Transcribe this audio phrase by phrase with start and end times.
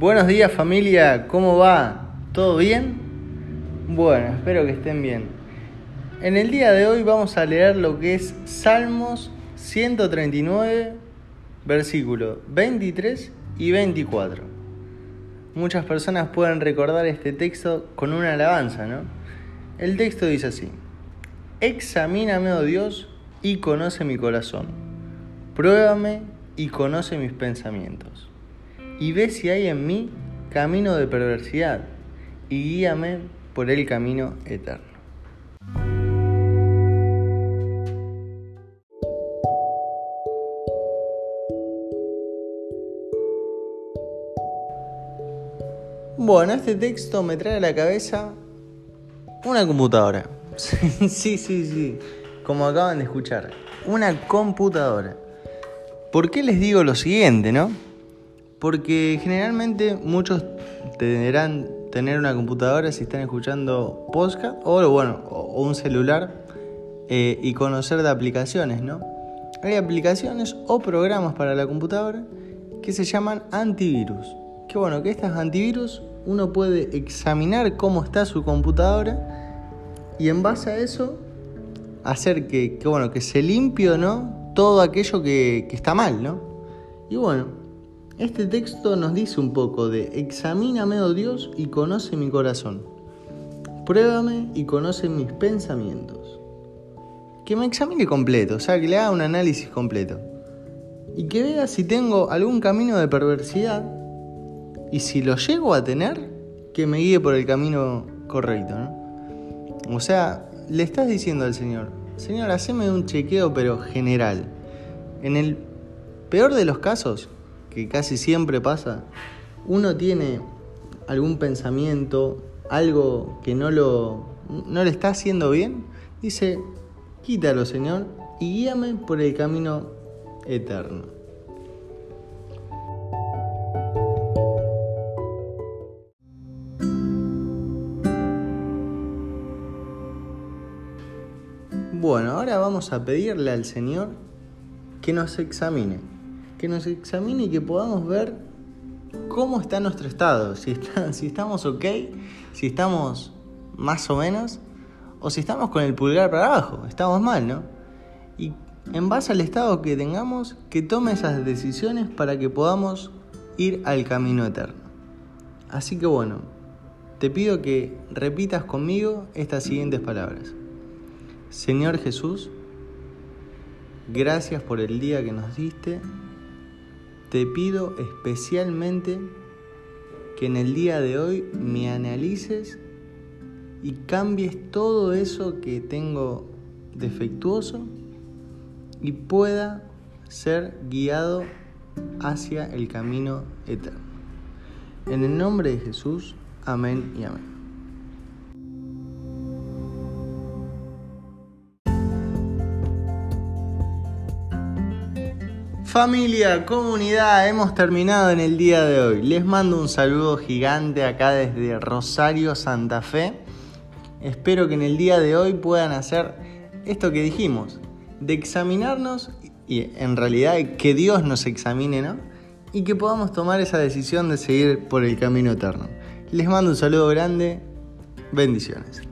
[0.00, 2.14] Buenos días familia, ¿cómo va?
[2.32, 2.94] ¿Todo bien?
[3.86, 5.26] Bueno, espero que estén bien.
[6.22, 10.94] En el día de hoy vamos a leer lo que es Salmos 139,
[11.66, 14.42] versículos 23 y 24.
[15.54, 19.02] Muchas personas pueden recordar este texto con una alabanza, ¿no?
[19.76, 20.70] El texto dice así,
[21.60, 23.10] Examíname, oh Dios,
[23.42, 24.68] y conoce mi corazón.
[25.54, 26.22] Pruébame
[26.56, 28.29] y conoce mis pensamientos
[29.00, 30.10] y ve si hay en mí
[30.50, 31.80] camino de perversidad,
[32.50, 33.18] y guíame
[33.54, 34.84] por el camino eterno.
[46.18, 48.34] Bueno, este texto me trae a la cabeza
[49.46, 50.28] una computadora.
[50.56, 51.98] sí, sí, sí,
[52.44, 53.50] como acaban de escuchar,
[53.86, 55.16] una computadora.
[56.12, 57.89] ¿Por qué les digo lo siguiente, no?
[58.60, 60.44] Porque generalmente muchos
[60.98, 66.44] tendrán tener una computadora si están escuchando podcast o bueno, o un celular
[67.08, 69.00] eh, y conocer de aplicaciones, ¿no?
[69.62, 72.22] Hay aplicaciones o programas para la computadora
[72.82, 74.36] que se llaman antivirus.
[74.68, 79.66] Que bueno, que estas antivirus uno puede examinar cómo está su computadora
[80.18, 81.18] y en base a eso
[82.04, 86.40] hacer que, bueno, que se limpie no todo aquello que, que está mal, ¿no?
[87.08, 87.59] Y bueno,
[88.20, 92.82] este texto nos dice un poco de examíname, oh Dios, y conoce mi corazón.
[93.86, 96.38] Pruébame y conoce mis pensamientos.
[97.46, 100.20] Que me examine completo, o sea, que le haga un análisis completo.
[101.16, 103.90] Y que vea si tengo algún camino de perversidad.
[104.92, 106.30] Y si lo llego a tener,
[106.74, 109.96] que me guíe por el camino correcto, ¿no?
[109.96, 114.44] O sea, le estás diciendo al Señor, Señor, haceme un chequeo pero general.
[115.22, 115.56] En el
[116.28, 117.30] peor de los casos,
[117.70, 119.04] que casi siempre pasa,
[119.66, 120.40] uno tiene
[121.06, 124.28] algún pensamiento, algo que no lo
[124.66, 125.84] no le está haciendo bien,
[126.20, 126.58] dice,
[127.22, 128.06] quítalo Señor
[128.40, 129.86] y guíame por el camino
[130.46, 131.04] eterno.
[141.92, 144.08] Bueno, ahora vamos a pedirle al Señor
[145.02, 146.19] que nos examine
[146.60, 148.34] que nos examine y que podamos ver
[149.28, 150.76] cómo está nuestro estado, si,
[151.26, 151.84] estamos ok,
[152.52, 153.32] si estamos
[153.78, 154.58] más o menos,
[155.20, 157.62] o si estamos con el pulgar para abajo, estamos mal, ¿no?
[158.36, 158.52] Y
[158.92, 163.10] en base al estado que tengamos, que tome esas decisiones para que podamos
[163.56, 164.82] ir al camino eterno.
[165.70, 166.40] Así que bueno,
[167.20, 170.52] te pido que repitas conmigo estas siguientes palabras.
[171.48, 172.50] Señor Jesús,
[174.12, 176.02] gracias por el día que nos diste
[177.30, 179.20] te pido especialmente
[180.36, 182.78] que en el día de hoy me analices
[183.82, 186.48] y cambies todo eso que tengo
[186.94, 187.86] defectuoso
[189.00, 189.88] y pueda
[190.28, 191.44] ser guiado
[192.20, 194.00] hacia el camino eterno.
[195.06, 197.59] En el nombre de Jesús, amén y amén.
[205.90, 209.22] Familia, comunidad, hemos terminado en el día de hoy.
[209.22, 213.40] Les mando un saludo gigante acá desde Rosario, Santa Fe.
[214.22, 216.36] Espero que en el día de hoy puedan hacer
[216.84, 217.80] esto que dijimos,
[218.20, 219.32] de examinarnos
[219.66, 222.18] y en realidad que Dios nos examine, ¿no?
[222.72, 225.88] Y que podamos tomar esa decisión de seguir por el camino eterno.
[226.30, 227.58] Les mando un saludo grande,
[228.30, 229.09] bendiciones.